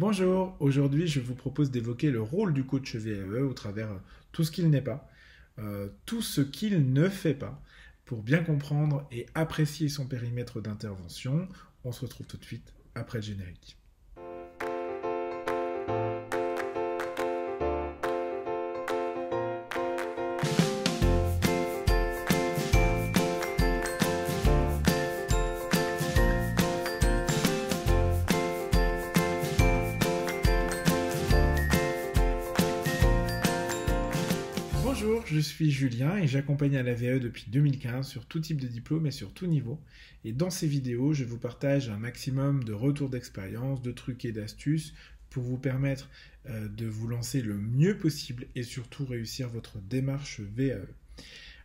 [0.00, 3.88] Bonjour, aujourd'hui je vous propose d'évoquer le rôle du coach VAE au travers
[4.30, 5.10] tout ce qu'il n'est pas,
[5.58, 7.60] euh, tout ce qu'il ne fait pas,
[8.04, 11.48] pour bien comprendre et apprécier son périmètre d'intervention.
[11.82, 13.76] On se retrouve tout de suite après le générique.
[35.58, 39.10] Suis Julien et j'accompagne à la VAE depuis 2015 sur tout type de diplôme et
[39.10, 39.80] sur tout niveau.
[40.24, 44.30] Et dans ces vidéos, je vous partage un maximum de retours d'expérience, de trucs et
[44.30, 44.94] d'astuces
[45.30, 46.08] pour vous permettre
[46.48, 50.86] euh, de vous lancer le mieux possible et surtout réussir votre démarche VAE.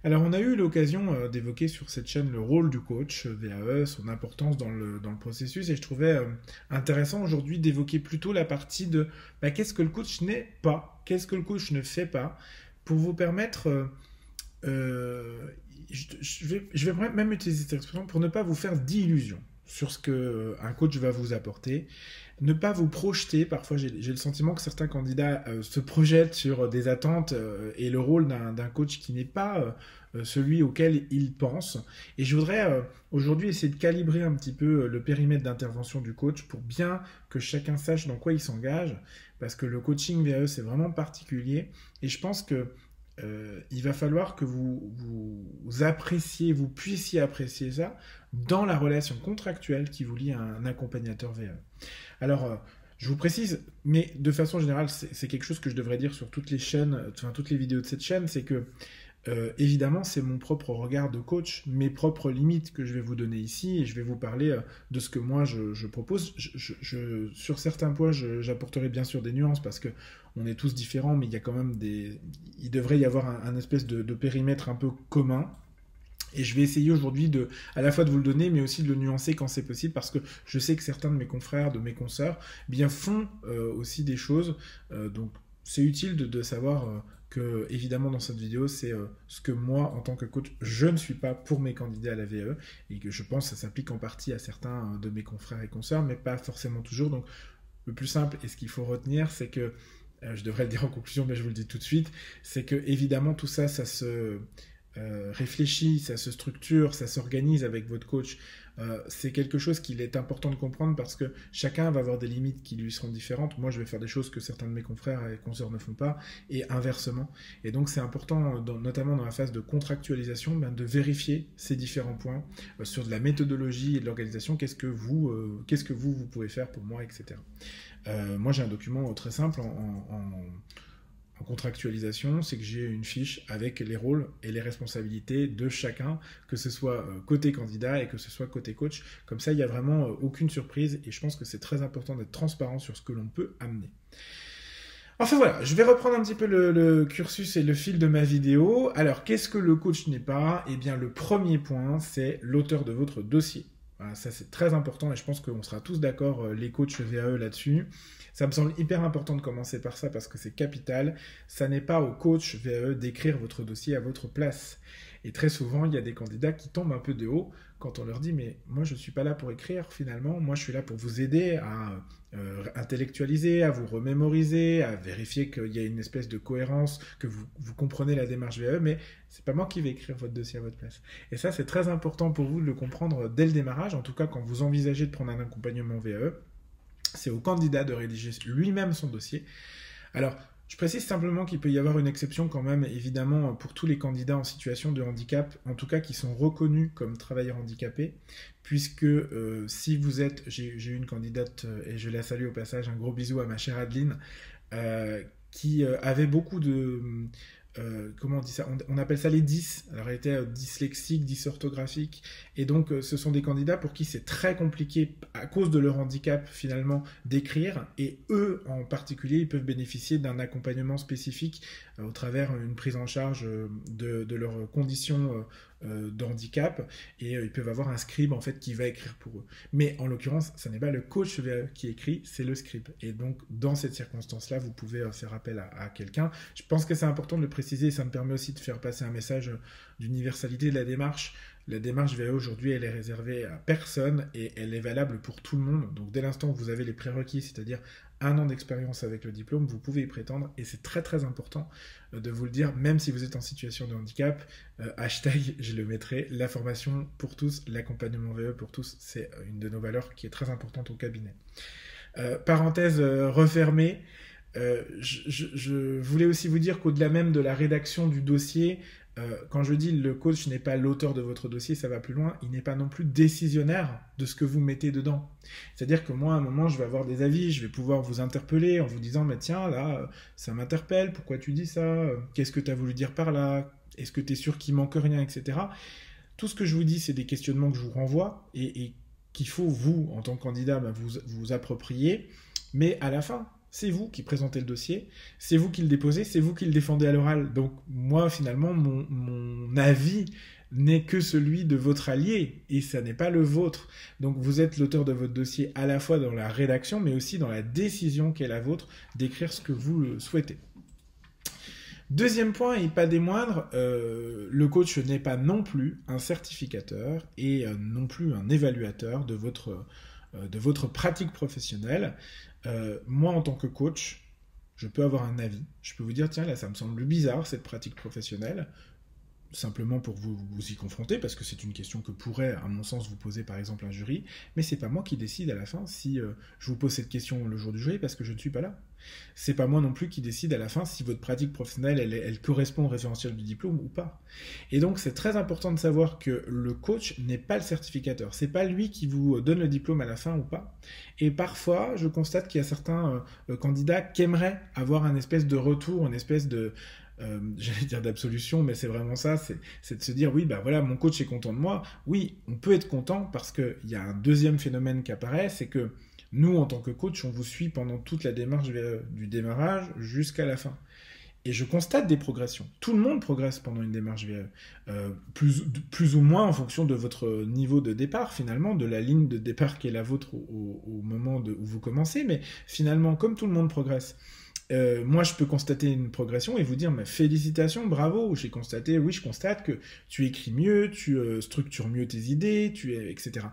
[0.03, 3.85] Alors on a eu l'occasion euh, d'évoquer sur cette chaîne le rôle du coach VAE,
[3.85, 6.25] son importance dans le, dans le processus et je trouvais euh,
[6.71, 9.07] intéressant aujourd'hui d'évoquer plutôt la partie de
[9.41, 12.39] bah, qu'est-ce que le coach n'est pas, qu'est-ce que le coach ne fait pas?
[12.85, 13.85] Pour vous permettre, euh,
[14.65, 15.47] euh,
[15.89, 16.45] je,
[16.91, 20.73] vais, même utiliser cette expression pour ne pas vous faire d'illusions sur ce que un
[20.73, 21.87] coach va vous apporter,
[22.41, 23.45] ne pas vous projeter.
[23.45, 27.89] Parfois, j'ai le sentiment que certains candidats euh, se projettent sur des attentes euh, et
[27.89, 29.75] le rôle d'un coach qui n'est pas
[30.15, 31.79] euh, celui auquel ils pensent.
[32.19, 36.13] Et je voudrais euh, aujourd'hui essayer de calibrer un petit peu le périmètre d'intervention du
[36.13, 38.95] coach pour bien que chacun sache dans quoi il s'engage,
[39.43, 41.69] parce que le coaching VAE c'est vraiment particulier.
[42.01, 42.67] Et je pense que
[43.21, 47.97] euh, il va falloir que vous, vous, appréciez, vous puissiez apprécier ça
[48.31, 51.59] dans la relation contractuelle qui vous lie à un accompagnateur VAE.
[52.21, 52.55] Alors, euh,
[52.97, 56.29] je vous précise, mais de façon générale, c'est quelque chose que je devrais dire sur
[56.29, 58.63] toutes les chaînes, enfin toutes les vidéos de cette chaîne, c'est que
[59.29, 63.15] euh, évidemment, c'est mon propre regard de coach, mes propres limites que je vais vous
[63.15, 64.59] donner ici, et je vais vous parler euh,
[64.91, 66.35] de ce que moi je, propose.
[67.33, 69.89] Sur certains points, j'apporterai bien sûr des nuances parce que
[70.35, 72.19] on est tous différents, mais il y a quand même des,
[72.59, 75.49] il devrait y avoir un, espèce de, périmètre un peu commun.
[76.35, 78.81] Et je vais essayer aujourd'hui de, à la fois de vous le donner, mais aussi
[78.81, 81.71] de le nuancer quand c'est possible, parce que je sais que certains de mes confrères,
[81.71, 84.57] de mes consoeurs, bien font euh, aussi des choses.
[84.91, 85.31] donc
[85.63, 90.01] c'est utile de, savoir que évidemment dans cette vidéo c'est euh, ce que moi en
[90.01, 92.55] tant que coach je ne suis pas pour mes candidats à la VE
[92.91, 95.67] et que je pense ça s'applique en partie à certains euh, de mes confrères et
[95.67, 97.09] consoeurs mais pas forcément toujours.
[97.09, 97.25] Donc
[97.87, 99.73] le plus simple et ce qu'il faut retenir c'est que
[100.21, 102.11] euh, je devrais le dire en conclusion mais je vous le dis tout de suite
[102.43, 104.37] c'est que évidemment tout ça ça se
[104.95, 108.37] réfléchit ça se structure ça s'organise avec votre coach
[108.79, 112.27] euh, c'est quelque chose qu'il est important de comprendre parce que chacun va avoir des
[112.27, 113.57] limites qui lui seront différentes.
[113.57, 115.93] Moi, je vais faire des choses que certains de mes confrères et consoeurs ne font
[115.93, 116.17] pas,
[116.49, 117.29] et inversement.
[117.63, 122.15] Et donc, c'est important, notamment dans la phase de contractualisation, ben, de vérifier ces différents
[122.15, 122.43] points
[122.79, 124.57] euh, sur de la méthodologie et de l'organisation.
[124.57, 127.39] Qu'est-ce que vous, euh, qu'est-ce que vous, vous pouvez faire pour moi, etc.
[128.37, 130.33] moi, j'ai un document très simple en
[131.41, 136.55] contractualisation, c'est que j'ai une fiche avec les rôles et les responsabilités de chacun, que
[136.55, 139.03] ce soit euh, côté candidat et que ce soit côté coach.
[139.25, 141.81] Comme ça, il n'y a vraiment euh, aucune surprise et je pense que c'est très
[141.81, 143.89] important d'être transparent sur ce que l'on peut amener.
[145.19, 148.23] Enfin voilà, je vais reprendre un petit peu le, cursus et le fil de ma
[148.23, 148.91] vidéo.
[148.95, 150.65] Alors, qu'est-ce que le coach n'est pas?
[150.67, 153.65] Eh bien, le premier point, c'est l'auteur de votre dossier.
[154.13, 157.37] Ça, c'est très important et je pense qu'on sera tous d'accord, euh, les coachs VAE
[157.37, 157.87] là-dessus.
[158.33, 161.15] Ça me semble hyper important de commencer par ça parce que c'est capital.
[161.47, 164.79] Ça n'est pas au coach VAE d'écrire votre dossier à votre place.
[165.23, 167.99] Et très souvent, il y a des candidats qui tombent un peu de haut quand
[167.99, 170.63] on leur dit mais moi je ne suis pas là pour écrire finalement, moi je
[170.63, 172.01] suis là pour vous aider à
[172.33, 177.27] euh, intellectualiser, à vous remémoriser, à vérifier qu'il y a une espèce de cohérence, que
[177.27, 178.97] vous, vous comprenez la démarche VAE, mais
[179.27, 181.01] c'est pas moi qui vais écrire votre dossier à votre place.
[181.31, 184.13] Et ça c'est très important pour vous de le comprendre dès le démarrage, en tout
[184.13, 186.31] cas quand vous envisagez de prendre un accompagnement VAE
[187.15, 189.45] c'est au candidat de rédiger lui-même son dossier.
[190.13, 190.35] Alors,
[190.73, 193.99] je précise simplement qu'il peut y avoir une exception quand même, évidemment, pour tous les
[193.99, 198.15] candidats en situation de handicap, en tout cas qui sont reconnus comme travailleurs handicapés,
[198.63, 202.51] puisque euh, si vous êtes, j'ai eu une candidate, euh, et je la salue au
[202.51, 204.17] passage, un gros bisou à ma chère Adeline,
[204.73, 205.21] euh,
[205.51, 207.03] qui avait beaucoup de
[207.79, 209.85] euh, comment on dit ça on, appelle ça les 10.
[209.93, 212.21] Alors, elle était euh, dyslexique, dysorthographique.
[212.55, 215.79] Et donc, euh, ce sont des candidats pour qui c'est très compliqué, à cause de
[215.79, 217.87] leur handicap, finalement, d'écrire.
[217.97, 221.61] Et eux, en particulier, ils peuvent bénéficier d'un accompagnement spécifique
[221.99, 223.47] au travers d'une prise en charge
[223.89, 225.45] de, de leurs conditions
[225.85, 226.89] euh, de handicap
[227.19, 229.45] et euh, ils peuvent avoir un scribe en fait qui va écrire pour eux.
[229.71, 231.41] Mais en l'occurrence, ce n'est pas le coach
[231.73, 232.87] qui écrit, c'est le scribe.
[233.01, 236.31] Et donc dans cette circonstance-là, vous pouvez euh, faire appel à, quelqu'un.
[236.55, 239.03] Je pense que c'est important de le préciser, ça me permet aussi de faire passer
[239.05, 239.51] un message
[239.99, 241.35] d'universalité de la démarche.
[241.67, 245.55] La démarche VAE aujourd'hui, elle est réservée à personne et elle est valable pour tout
[245.55, 245.93] le monde.
[245.93, 247.79] Donc dès l'instant où vous avez les prérequis, c'est-à-dire
[248.23, 251.69] un an d'expérience avec le diplôme, vous pouvez y prétendre et c'est très très important
[252.13, 254.43] euh, de vous le dire, même si vous êtes en situation de handicap.
[254.79, 259.59] Euh, hashtag, je le mettrai, la formation pour tous, l'accompagnement VE pour tous, c'est une
[259.59, 261.33] de nos valeurs qui est très importante au cabinet.
[262.45, 264.01] parenthèse refermée.
[264.55, 268.79] je, voulais aussi vous dire qu'au-delà même de la rédaction du dossier,
[269.19, 272.15] euh, quand je dis le coach n'est pas l'auteur de votre dossier, ça va plus
[272.15, 275.29] loin, il n'est pas non plus décisionnaire de ce que vous mettez dedans.
[275.75, 278.21] C'est-à-dire que moi, à un moment, je vais avoir des avis, je vais pouvoir vous
[278.21, 282.59] interpeller en vous disant, mais tiens, là, ça m'interpelle, pourquoi tu dis ça Qu'est-ce que
[282.59, 285.59] tu as voulu dire par là Est-ce que tu es sûr qu'il manque rien, etc.
[286.37, 288.93] Tout ce que je vous dis, c'est des questionnements que je vous renvoie et,
[289.33, 292.29] qu'il faut, vous, en tant que candidat, bah, vous, vous approprier.
[292.73, 295.09] Mais à la fin, c'est vous qui présentez le dossier,
[295.39, 297.53] c'est vous qui le déposez, c'est vous qui le défendez à l'oral.
[297.53, 300.25] Donc moi, finalement, mon, avis
[300.71, 303.87] n'est que celui de votre allié et ça n'est pas le vôtre.
[304.19, 307.39] Donc vous êtes l'auteur de votre dossier à la fois dans la rédaction mais aussi
[307.39, 310.59] dans la décision qui est la vôtre d'écrire ce que vous souhaitez.
[312.11, 317.25] Deuxième point, et pas des moindres, euh, le coach n'est pas non plus un certificateur
[317.37, 319.83] et euh, non plus un évaluateur de votre,
[320.35, 322.13] euh, de votre pratique professionnelle.
[322.65, 324.23] Euh, moi, en tant que coach,
[324.75, 325.63] je peux avoir un avis.
[325.81, 328.67] Je peux vous dire, tiens, là, ça me semble bizarre, cette pratique professionnelle
[329.53, 332.83] simplement pour vous, vous y confronter, parce que c'est une question que pourrait, à mon
[332.83, 334.23] sens, vous poser par exemple un jury,
[334.55, 337.09] mais c'est pas moi qui décide à la fin si euh, je vous pose cette
[337.09, 338.79] question le jour du jury parce que je ne suis pas là.
[339.35, 342.39] C'est pas moi non plus qui décide à la fin si votre pratique professionnelle elle,
[342.39, 344.21] correspond au référentiel du diplôme ou pas.
[344.71, 348.47] Et donc c'est très important de savoir que le coach n'est pas le certificateur, c'est
[348.47, 350.77] pas lui qui vous donne le diplôme à la fin ou pas.
[351.19, 355.45] Et parfois, je constate qu'il y a certains euh, candidats qui aimeraient avoir un espèce
[355.45, 356.73] de retour, une espèce de
[357.23, 360.81] euh, j'allais dire d'absolution, mais c'est vraiment ça, c'est de se dire, oui, bah voilà,
[360.81, 361.83] mon coach est content de moi.
[362.07, 365.67] Oui, on peut être content parce qu'il y a un deuxième phénomène qui apparaît, c'est
[365.67, 365.91] que
[366.31, 370.45] nous, en tant que coach, on vous suit pendant toute la démarche du démarrage jusqu'à
[370.45, 370.75] la fin.
[371.45, 372.65] Et je constate des progressions.
[372.79, 374.45] Tout le monde progresse pendant une démarche VAE,
[374.87, 379.01] euh, plus, plus ou moins en fonction de votre niveau de départ, finalement, de la
[379.01, 382.23] ligne de départ qui est la vôtre au, moment où vous commencez.
[382.23, 384.15] Mais finalement, comme tout le monde progresse,
[384.71, 388.35] euh, moi, je peux constater une progression et vous dire, félicitations, bravo.
[388.35, 389.79] J'ai constaté, oui, je constate que
[390.09, 393.47] tu écris mieux, tu euh, structures mieux tes idées, tu etc.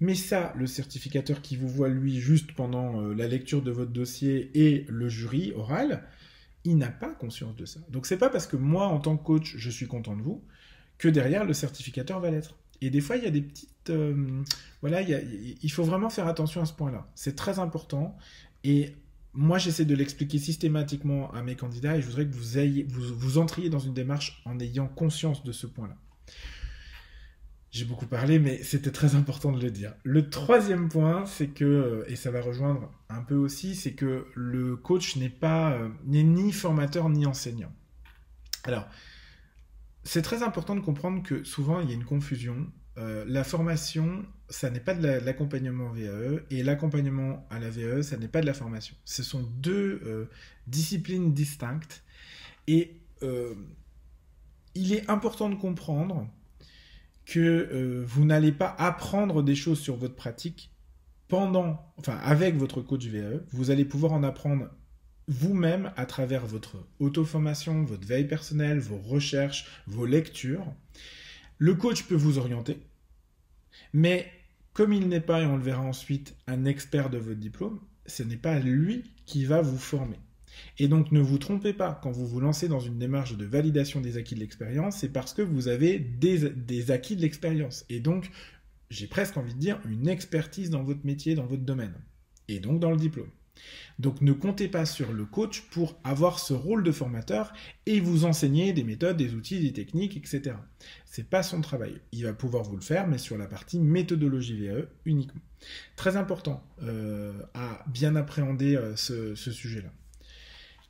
[0.00, 3.92] Mais ça, le certificateur qui vous voit lui juste pendant euh, la lecture de votre
[3.92, 6.04] dossier et le jury oral,
[6.64, 7.80] il n'a pas conscience de ça.
[7.88, 10.44] Donc c'est pas parce que moi, en tant que coach, je suis content de vous,
[10.98, 12.56] que derrière le certificateur va l'être.
[12.80, 13.92] Et des fois, il y a des petites,
[14.80, 17.08] voilà, il faut vraiment faire attention à ce point-là.
[17.14, 18.16] C'est très important.
[18.64, 18.94] Et
[19.34, 23.14] moi, j'essaie de l'expliquer systématiquement à mes candidats et je voudrais que vous, ayez, vous,
[23.14, 25.96] vous entriez dans une démarche en ayant conscience de ce point-là.
[27.70, 29.94] J'ai beaucoup parlé, mais c'était très important de le dire.
[30.04, 34.76] Le troisième point, c'est que, et ça va rejoindre un peu aussi, c'est que le
[34.76, 37.72] coach n'est pas, euh, n'est ni formateur ni enseignant.
[38.64, 38.86] Alors,
[40.04, 44.22] c'est très important de comprendre que souvent il y a une confusion euh, la formation,
[44.52, 48.46] ça n'est pas de l'accompagnement VAE, et l'accompagnement à la VAE, ça n'est pas de
[48.46, 48.94] la formation.
[49.04, 50.26] Ce sont deux euh,
[50.66, 52.02] disciplines distinctes,
[52.66, 53.54] et euh,
[54.74, 56.28] il est important de comprendre
[57.24, 60.70] que vous n'allez pas apprendre des choses sur votre pratique
[61.28, 64.68] pendant, enfin avec votre coach VAE, vous allez pouvoir en apprendre
[65.28, 70.66] vous-même à travers votre auto-formation, votre veille personnelle, vos recherches, vos lectures.
[71.58, 72.82] Le coach peut vous orienter,
[73.92, 74.30] mais
[74.72, 78.22] comme il n'est pas, et on le verra ensuite, un expert de votre diplôme, ce
[78.22, 80.18] n'est pas lui qui va vous former.
[80.78, 84.00] Et donc ne vous trompez pas, quand vous vous lancez dans une démarche de validation
[84.00, 87.84] des acquis de l'expérience, c'est parce que vous avez des, des acquis de l'expérience.
[87.88, 88.30] Et donc,
[88.90, 91.94] j'ai presque envie de dire, une expertise dans votre métier, dans votre domaine.
[92.48, 93.30] Et donc dans le diplôme.
[93.98, 97.52] Donc ne comptez pas sur le coach pour avoir ce rôle de formateur
[97.86, 100.56] et vous enseigner des méthodes, des outils, des techniques, etc.
[101.04, 102.00] C'est pas son travail.
[102.12, 105.42] Il va pouvoir vous le faire, mais sur la partie méthodologie VE uniquement.
[105.96, 109.90] Très important euh, à bien appréhender euh, ce sujet-là.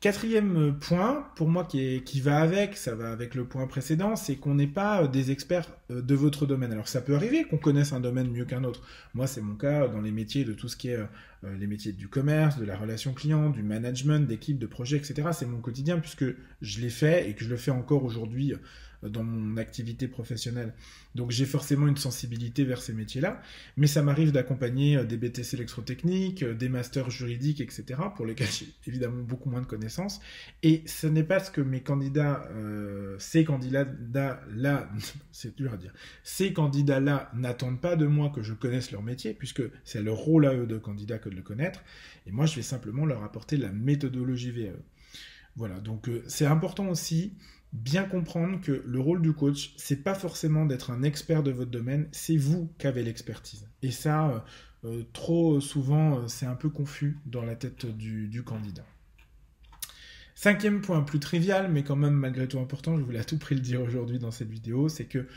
[0.03, 4.55] Quatrième point, pour moi qui, va avec, ça va avec le point précédent, c'est qu'on
[4.55, 6.71] n'est pas euh, des experts euh, de votre domaine.
[6.71, 8.81] Alors ça peut arriver qu'on connaisse un domaine mieux qu'un autre.
[9.13, 11.91] Moi c'est mon cas dans les métiers de tout ce qui est euh, les métiers
[11.91, 15.29] du commerce, de la relation client, du management, d'équipe, de projet, etc.
[15.33, 16.25] C'est mon quotidien puisque
[16.61, 18.53] je l'ai fait et que je le fais encore aujourd'hui
[19.01, 20.73] dans mon activité professionnelle.
[21.13, 23.41] Donc j'ai forcément une sensibilité vers ces métiers-là,
[23.75, 29.21] mais ça m'arrive d'accompagner des BTC électrotechniques, des masters juridiques, etc., pour lesquels j'ai évidemment
[29.21, 30.21] beaucoup moins de connaissances.
[30.61, 32.47] Et ce n'est pas ce que mes candidats,
[33.19, 34.89] ces candidats-là,
[35.33, 35.82] c'est dur à dire,
[36.23, 40.45] ces candidats-là n'attendent pas de moi que je connaisse leur métier, puisque c'est leur rôle
[40.45, 41.81] à eux de candidat que de le connaître.
[42.27, 44.73] Et moi, je vais simplement leur apporter la méthodologie VAE.
[45.55, 47.33] Voilà, donc euh, c'est important aussi
[47.73, 51.71] bien comprendre que le rôle du coach, c'est pas forcément d'être un expert de votre
[51.71, 53.67] domaine, c'est vous qui avez l'expertise.
[53.81, 54.39] Et ça, euh,
[54.85, 58.85] euh, trop souvent, c'est un peu confus dans la tête du, candidat.
[60.35, 63.55] Cinquième point plus trivial, mais quand même malgré tout important, je voulais à tout prix
[63.55, 65.27] le dire aujourd'hui dans cette vidéo, c'est que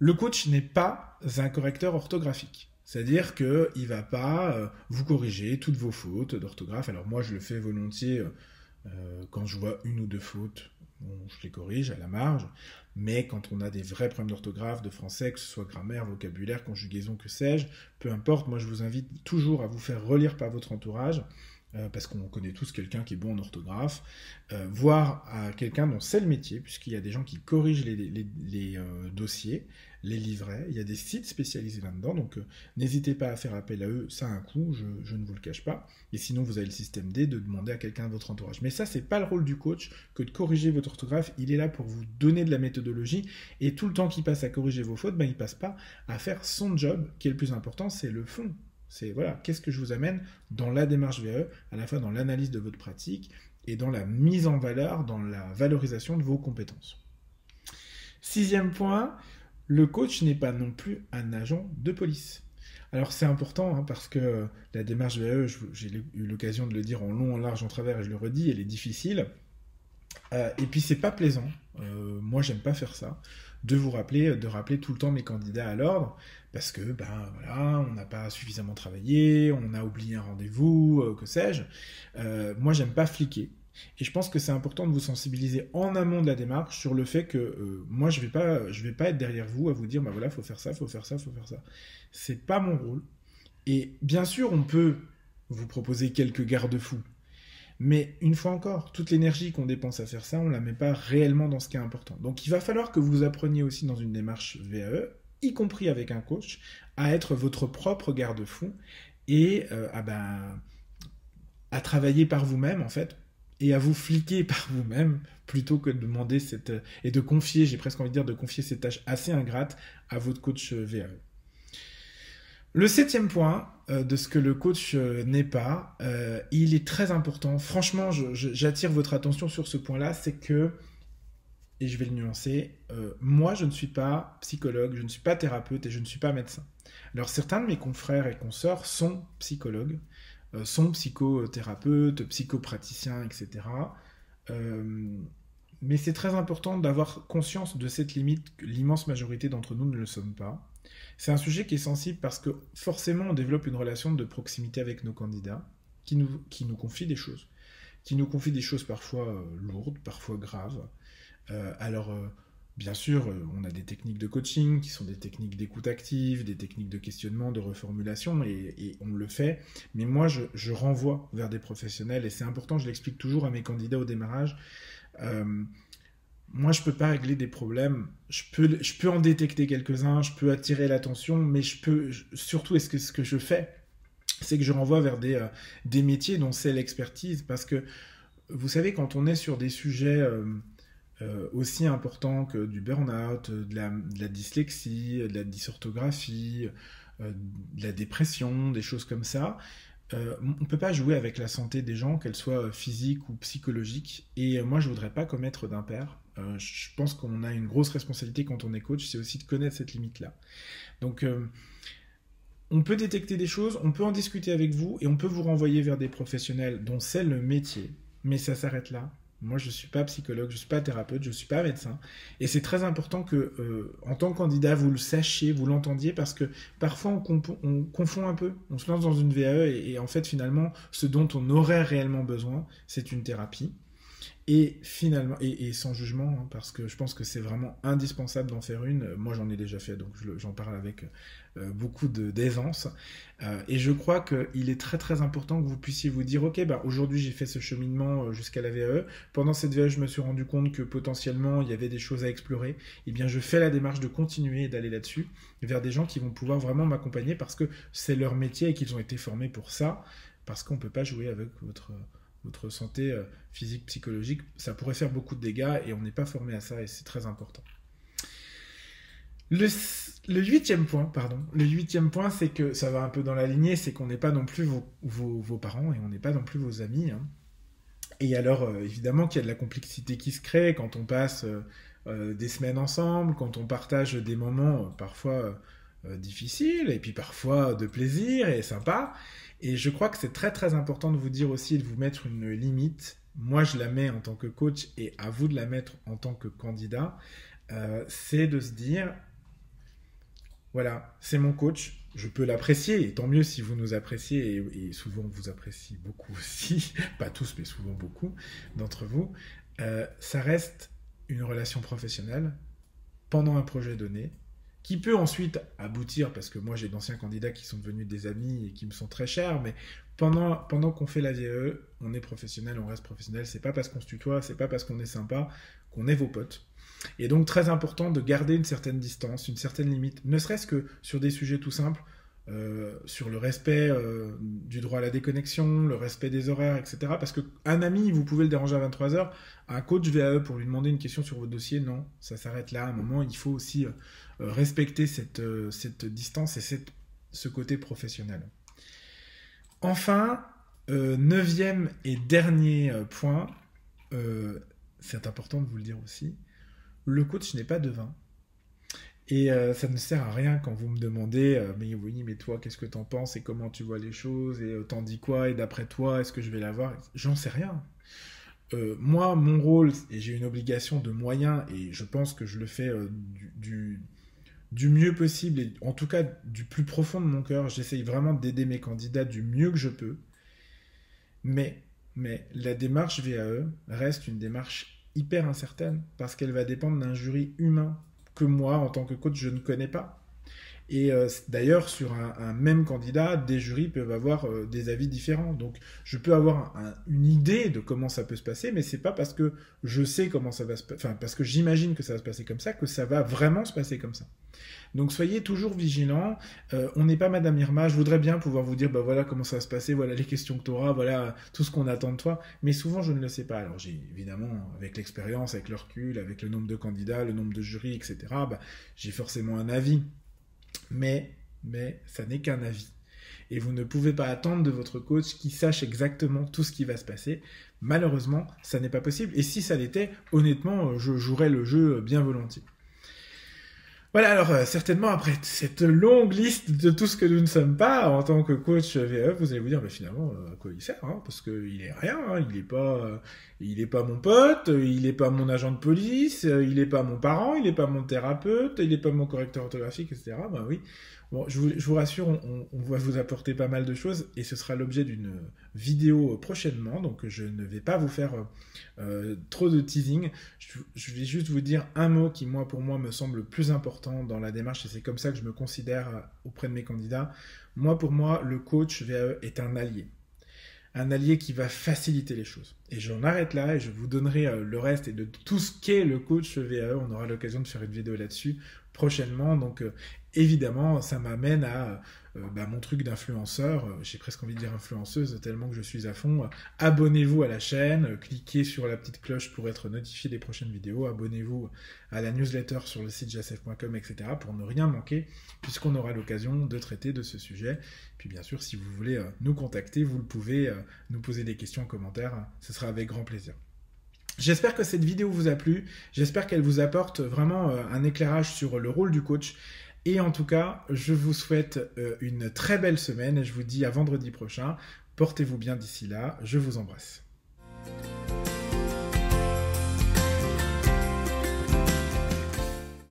[0.00, 2.72] le coach n'est pas un correcteur orthographique.
[2.82, 6.88] C'est-à-dire qu'il ne va pas vous corriger toutes vos fautes d'orthographe.
[6.88, 8.24] Alors moi, je le fais volontiers
[8.86, 12.46] euh, quand je vois une ou deux fautes, je les corrige à la marge.
[12.96, 16.64] Mais quand on a des vrais problèmes d'orthographe, de français, que ce soit grammaire, vocabulaire,
[16.64, 17.66] conjugaison, que sais-je,
[17.98, 21.22] peu importe, moi je vous invite toujours à vous faire relire par votre entourage.
[21.76, 24.02] Euh, parce qu'on connaît tous quelqu'un qui est bon en orthographe,
[24.52, 27.84] euh, voire à quelqu'un dont c'est le métier, puisqu'il y a des gens qui corrigent
[27.84, 28.76] les,
[29.12, 29.68] dossiers,
[30.02, 30.66] les livrets.
[30.68, 32.44] Il y a des sites spécialisés là-dedans, donc euh,
[32.76, 34.74] n'hésitez pas à faire appel à eux, ça a un coût,
[35.04, 35.86] je, ne vous le cache pas.
[36.12, 38.62] Et sinon, vous avez le système D de demander à quelqu'un de votre entourage.
[38.62, 41.32] Mais ça, c'est pas le rôle du coach que de corriger votre orthographe.
[41.38, 43.28] Il est là pour vous donner de la méthodologie.
[43.60, 45.76] Et tout le temps qu'il passe à corriger vos fautes, ben, il passe pas
[46.08, 48.52] à faire son job, qui est le plus important, c'est le fond.
[48.90, 50.20] C'est voilà, qu'est-ce que je vous amène
[50.50, 53.30] dans la démarche VAE, à la fois dans l'analyse de votre pratique
[53.64, 57.00] et dans la mise en valeur, dans la valorisation de vos compétences.
[58.20, 59.16] Sixième point,
[59.68, 62.42] le coach n'est pas non plus un agent de police.
[62.92, 67.04] Alors c'est important hein, parce que la démarche VAE, j'ai eu l'occasion de le dire
[67.04, 69.28] en long, en large, en travers, et je le redis, elle est difficile.
[70.32, 71.48] Euh, et puis c'est pas plaisant.
[71.80, 73.20] Euh, moi j'aime pas faire ça.
[73.64, 76.16] De vous rappeler, de rappeler tout le temps mes candidats à l'ordre,
[76.52, 81.14] parce que ben voilà, on n'a pas suffisamment travaillé, on a oublié un rendez-vous, euh,
[81.14, 81.62] que sais-je.
[82.58, 83.50] moi j'aime pas fliquer.
[83.98, 86.92] Et je pense que c'est important de vous sensibiliser en amont de la démarche sur
[86.94, 90.02] le fait que moi, je vais, pas, vais pas être derrière vous à vous dire,
[90.02, 91.62] bah voilà, il faut faire ça, faut faire ça, faut faire ça.
[92.12, 93.02] C'est pas mon rôle.
[93.66, 94.96] Et bien sûr, on peut
[95.50, 97.00] vous proposer quelques garde-fous.
[97.82, 100.74] Mais une fois encore, toute l'énergie qu'on dépense à faire ça, on ne la met
[100.74, 102.14] pas réellement dans ce qui est important.
[102.20, 105.08] Donc il va falloir que vous appreniez aussi dans une démarche VAE,
[105.40, 106.60] y compris avec un coach,
[106.98, 108.74] à être votre propre garde-fou
[109.28, 110.60] et euh, à, ben,
[111.70, 113.16] à travailler par vous-même, en fait,
[113.60, 116.72] et à vous fliquer par vous-même plutôt que de demander cette
[117.02, 119.78] et de confier, j'ai presque envie de dire de confier ces tâches assez ingrates
[120.10, 121.08] à votre coach VAE.
[122.72, 125.96] Le septième point euh, de ce que le coach euh, n'est pas,
[126.50, 127.58] il est très important.
[127.58, 130.70] Franchement, j'attire votre attention sur ce point-là, c'est que,
[131.80, 132.78] et je vais le nuancer,
[133.20, 136.18] moi je ne suis pas psychologue, je ne suis pas thérapeute et je ne suis
[136.18, 136.62] pas médecin.
[137.14, 139.98] Alors certains de mes confrères et consoeurs sont psychologues,
[140.54, 143.48] euh, sont psychothérapeutes, psychopraticiens, etc.
[144.50, 145.16] Euh,
[145.82, 149.96] mais c'est très important d'avoir conscience de cette limite que l'immense majorité d'entre nous ne
[149.96, 150.69] le sommes pas.
[151.18, 154.80] C'est un sujet qui est sensible parce que forcément on développe une relation de proximité
[154.80, 155.68] avec nos candidats
[156.04, 157.46] qui nous, qui nous confient des choses.
[158.04, 160.86] Qui nous confient des choses parfois euh, lourdes, parfois graves.
[161.78, 162.12] alors
[162.80, 166.44] Bien sûr, euh, on a des techniques de coaching qui sont des techniques d'écoute active,
[166.44, 169.60] des techniques de questionnement, de reformulation, et, on le fait.
[169.94, 173.62] Mais moi, je, renvoie vers des professionnels, et c'est important, je l'explique toujours à mes
[173.62, 174.56] candidats au démarrage.
[175.20, 175.62] Euh,
[176.52, 178.08] moi, je ne peux pas régler des problèmes.
[178.28, 182.76] Je peux, je peux en détecter quelques-uns, je peux attirer l'attention, mais je peux, surtout,
[182.76, 183.74] est-ce que ce que je fais,
[184.40, 185.46] c'est que je renvoie vers des, euh,
[185.84, 187.84] des métiers dont c'est l'expertise, parce que
[188.48, 190.26] vous savez, quand on est sur des sujets
[191.22, 193.90] euh, aussi important que du burn-out, de la,
[194.28, 196.68] dyslexie, de la dysorthographie,
[197.20, 197.32] euh,
[197.74, 199.58] de la dépression, des choses comme ça.
[200.14, 203.34] Euh, on ne peut pas jouer avec la santé des gens, qu'elle soit physique ou
[203.34, 204.30] psychologique.
[204.36, 206.18] Et moi, je ne voudrais pas commettre d'impair.
[206.58, 209.76] Je pense qu'on a une grosse responsabilité quand on est coach, c'est aussi de connaître
[209.76, 210.34] cette limite-là.
[211.00, 211.24] Donc,
[212.70, 215.42] on peut détecter des choses, on peut en discuter avec vous et on peut vous
[215.42, 217.90] renvoyer vers des professionnels dont c'est le métier.
[218.22, 219.10] Mais ça s'arrête là.
[219.42, 221.62] Moi, je ne suis pas psychologue, je ne suis pas thérapeute, je ne suis pas
[221.62, 221.98] médecin.
[222.40, 226.12] Et c'est très important que, euh, en tant que candidat, vous le sachiez, vous l'entendiez,
[226.12, 228.52] parce que parfois on, confond un peu.
[228.70, 232.22] On se lance dans une VAE et, en fait, finalement, ce dont on aurait réellement
[232.22, 233.72] besoin, c'est une thérapie.
[234.52, 238.60] Et finalement, et, sans jugement, hein, parce que je pense que c'est vraiment indispensable d'en
[238.60, 239.14] faire une.
[239.14, 241.04] Moi, j'en ai déjà fait, donc j'en parle avec
[241.56, 242.88] euh, beaucoup d'aisance.
[243.44, 246.64] Euh, et je crois qu'il est très très important que vous puissiez vous dire, ok,
[246.66, 249.06] bah, aujourd'hui j'ai fait ce cheminement euh, jusqu'à la VAE.
[249.32, 252.24] Pendant cette VAE, je me suis rendu compte que potentiellement il y avait des choses
[252.24, 252.74] à explorer.
[253.06, 255.28] Eh bien, je fais la démarche de continuer et d'aller là-dessus
[255.62, 258.96] vers des gens qui vont pouvoir vraiment m'accompagner parce que c'est leur métier et qu'ils
[258.96, 260.04] ont été formés pour ça.
[260.44, 261.92] Parce qu'on ne peut pas jouer avec votre
[262.44, 266.26] votre santé euh, physique, psychologique, ça pourrait faire beaucoup de dégâts et on n'est pas
[266.26, 267.62] formé à ça et c'est très important.
[269.50, 269.66] Le,
[270.28, 273.74] huitième point, pardon, le huitième point, c'est que ça va un peu dans la lignée,
[273.74, 274.68] c'est qu'on n'est pas non plus
[275.02, 277.10] vos, parents et on n'est pas non plus vos amis.
[277.10, 277.20] Hein.
[278.20, 281.04] Et alors, euh, évidemment qu'il y a de la complexité qui se crée quand on
[281.04, 281.44] passe
[282.06, 285.60] euh, des semaines ensemble, quand on partage des moments parfois
[286.04, 289.12] difficiles et puis parfois de plaisir et sympa.
[289.60, 292.26] Et je crois que c'est très très important de vous dire aussi de vous mettre
[292.26, 293.18] une limite.
[293.36, 296.16] Moi, je la mets en tant que coach et à vous de la mettre en
[296.16, 297.16] tant que candidat.
[297.72, 299.14] Euh, c'est de se dire,
[300.72, 304.92] voilà, c'est mon coach, je peux l'apprécier, et tant mieux si vous nous appréciez, et,
[304.92, 308.34] souvent vous apprécie beaucoup aussi, pas tous, mais souvent beaucoup
[308.76, 309.32] d'entre vous.
[309.80, 310.90] Euh, ça reste
[311.28, 312.52] une relation professionnelle
[313.30, 314.32] pendant un projet donné,
[314.82, 318.66] qui peut ensuite aboutir, parce que moi j'ai d'anciens candidats qui sont devenus des amis
[318.66, 319.74] et qui me sont très chers, mais
[320.16, 323.88] pendant, pendant qu'on fait la VE, on est professionnel, on reste professionnel, c'est pas parce
[323.88, 325.48] qu'on se tutoie, c'est pas parce qu'on est sympa
[325.90, 326.66] qu'on est vos potes.
[327.18, 330.86] Et donc très important de garder une certaine distance, une certaine limite, ne serait-ce que
[331.02, 332.02] sur des sujets tout simples,
[332.50, 336.98] euh, sur le respect euh, du droit à la déconnexion, le respect des horaires, etc.
[337.00, 339.30] Parce qu'un ami, vous pouvez le déranger à 23h,
[339.68, 342.86] un coach VAE pour lui demander une question sur votre dossier, non, ça s'arrête là.
[342.86, 343.90] À un moment, il faut aussi euh,
[344.40, 345.40] respecter cette,
[346.04, 346.88] distance et cette,
[347.30, 348.42] ce côté professionnel.
[349.80, 350.44] Enfin,
[350.88, 353.46] neuvième et dernier point,
[354.98, 356.36] c'est important de vous le dire aussi,
[357.04, 358.12] le coach n'est pas devin.
[359.30, 362.34] Et euh, ça ne sert à rien quand vous me demandez, euh, mais oui, mais
[362.34, 365.20] toi, qu'est-ce que t'en penses et comment tu vois les choses et euh, t'en dis
[365.20, 366.92] quoi et d'après toi, est-ce que je vais l'avoir?
[367.14, 367.80] J'en sais rien.
[368.98, 372.66] moi, mon rôle, et j'ai une obligation de moyens, et je pense que je le
[372.66, 372.90] fais
[373.56, 374.00] du,
[374.72, 378.34] du, mieux possible, et en tout cas du plus profond de mon cœur, j'essaye vraiment
[378.34, 380.18] d'aider mes candidats du mieux que je peux.
[381.44, 381.82] Mais,
[382.16, 387.54] mais la démarche VAE reste une démarche hyper incertaine, parce qu'elle va dépendre d'un jury
[387.58, 388.00] humain
[388.34, 390.19] que moi, en tant que coach, je ne connais pas.
[390.90, 395.52] Et euh, d'ailleurs, sur un, même candidat, des jurys peuvent avoir euh, des avis différents.
[395.52, 396.74] Donc, je peux avoir
[397.06, 399.52] une idée de comment ça peut se passer, mais c'est pas parce que
[399.84, 402.44] je sais comment ça va se, enfin parce que j'imagine que ça va se passer
[402.44, 404.26] comme ça que ça va vraiment se passer comme ça.
[404.96, 406.36] Donc, soyez toujours vigilants.
[406.74, 407.88] Euh, on n'est pas Madame Irma.
[407.88, 410.24] Je voudrais bien pouvoir vous dire, bah voilà comment ça va se passer, voilà les
[410.24, 412.40] questions que tu auras, voilà tout ce qu'on attend de toi.
[412.64, 413.58] Mais souvent, je ne le sais pas.
[413.58, 417.52] Alors, j'ai évidemment, avec l'expérience, avec le recul, avec le nombre de candidats, le nombre
[417.52, 418.16] de jurys, etc.
[418.30, 418.58] Bah,
[418.96, 420.02] j'ai forcément un avis
[420.90, 421.32] mais,
[421.64, 422.88] mais ça n'est qu'un avis.
[423.50, 426.84] Et vous ne pouvez pas attendre de votre coach qu'il sache exactement tout ce qui
[426.84, 427.42] va se passer.
[427.80, 429.32] Malheureusement, ça n'est pas possible.
[429.34, 432.62] Et si ça l'était, honnêtement, je jouerais le jeu bien volontiers.
[434.12, 437.76] Voilà, alors euh, certainement après cette longue liste de tout ce que nous ne sommes
[437.76, 440.72] pas en tant que coach VE, vous allez vous dire, mais finalement, euh, à quoi
[440.74, 443.18] il sert hein, Parce qu'il est rien, hein, il n'est pas, euh,
[443.60, 447.04] il est pas mon pote, il n'est pas mon agent de police, il n'est pas
[447.04, 450.34] mon parent, il n'est pas mon thérapeute, il n'est pas mon correcteur orthographique, etc.
[450.52, 450.80] Ben oui,
[451.32, 454.74] Bon, je vous, rassure, on, va vous apporter pas mal de choses et ce sera
[454.74, 455.30] l'objet d'une
[455.76, 457.00] vidéo prochainement.
[457.00, 458.32] Donc, je ne vais pas vous faire
[458.98, 460.30] euh, trop de teasing.
[460.58, 463.70] Je, vais juste vous dire un mot qui, moi, pour moi, me semble le plus
[463.70, 466.72] important dans la démarche et c'est comme ça que je me considère euh, auprès de
[466.72, 467.32] mes candidats.
[467.76, 470.08] Moi, pour moi, le coach VAE est un allié.
[470.96, 472.74] Un allié qui va faciliter les choses.
[472.90, 475.70] Et j'en arrête là et je vous donnerai euh, le reste et de tout ce
[475.80, 476.96] qu'est le coach VAE.
[476.96, 478.56] On aura l'occasion de faire une vidéo là-dessus
[479.00, 479.56] prochainement.
[479.56, 479.82] Donc,
[480.34, 482.02] évidemment, ça m'amène à
[482.36, 483.86] euh, bah, mon truc d'influenceur.
[483.86, 486.48] Euh, j'ai presque envie de dire influenceuse tellement que je suis à fond.
[486.78, 491.06] Abonnez-vous à la chaîne, cliquez sur la petite cloche pour être notifié des prochaines vidéos.
[491.06, 491.70] Abonnez-vous
[492.10, 494.30] à la newsletter sur le site jasef.com, etc.
[494.38, 495.26] pour ne rien manquer,
[495.60, 497.78] puisqu'on aura l'occasion de traiter de ce sujet.
[498.18, 500.72] Puis bien sûr, si vous voulez euh, nous contacter, vous le pouvez
[501.10, 502.46] nous poser des questions en commentaire.
[502.60, 503.54] Ce sera avec grand plaisir.
[504.38, 505.84] J'espère que cette vidéo vous a plu.
[506.12, 509.56] J'espère qu'elle vous apporte vraiment un éclairage sur le rôle du coach
[510.04, 513.62] et en tout cas, je vous souhaite euh, une très belle semaine et je vous
[513.62, 514.76] dis à vendredi prochain.
[515.16, 516.38] Portez-vous bien d'ici là.
[516.42, 517.22] Je vous embrasse.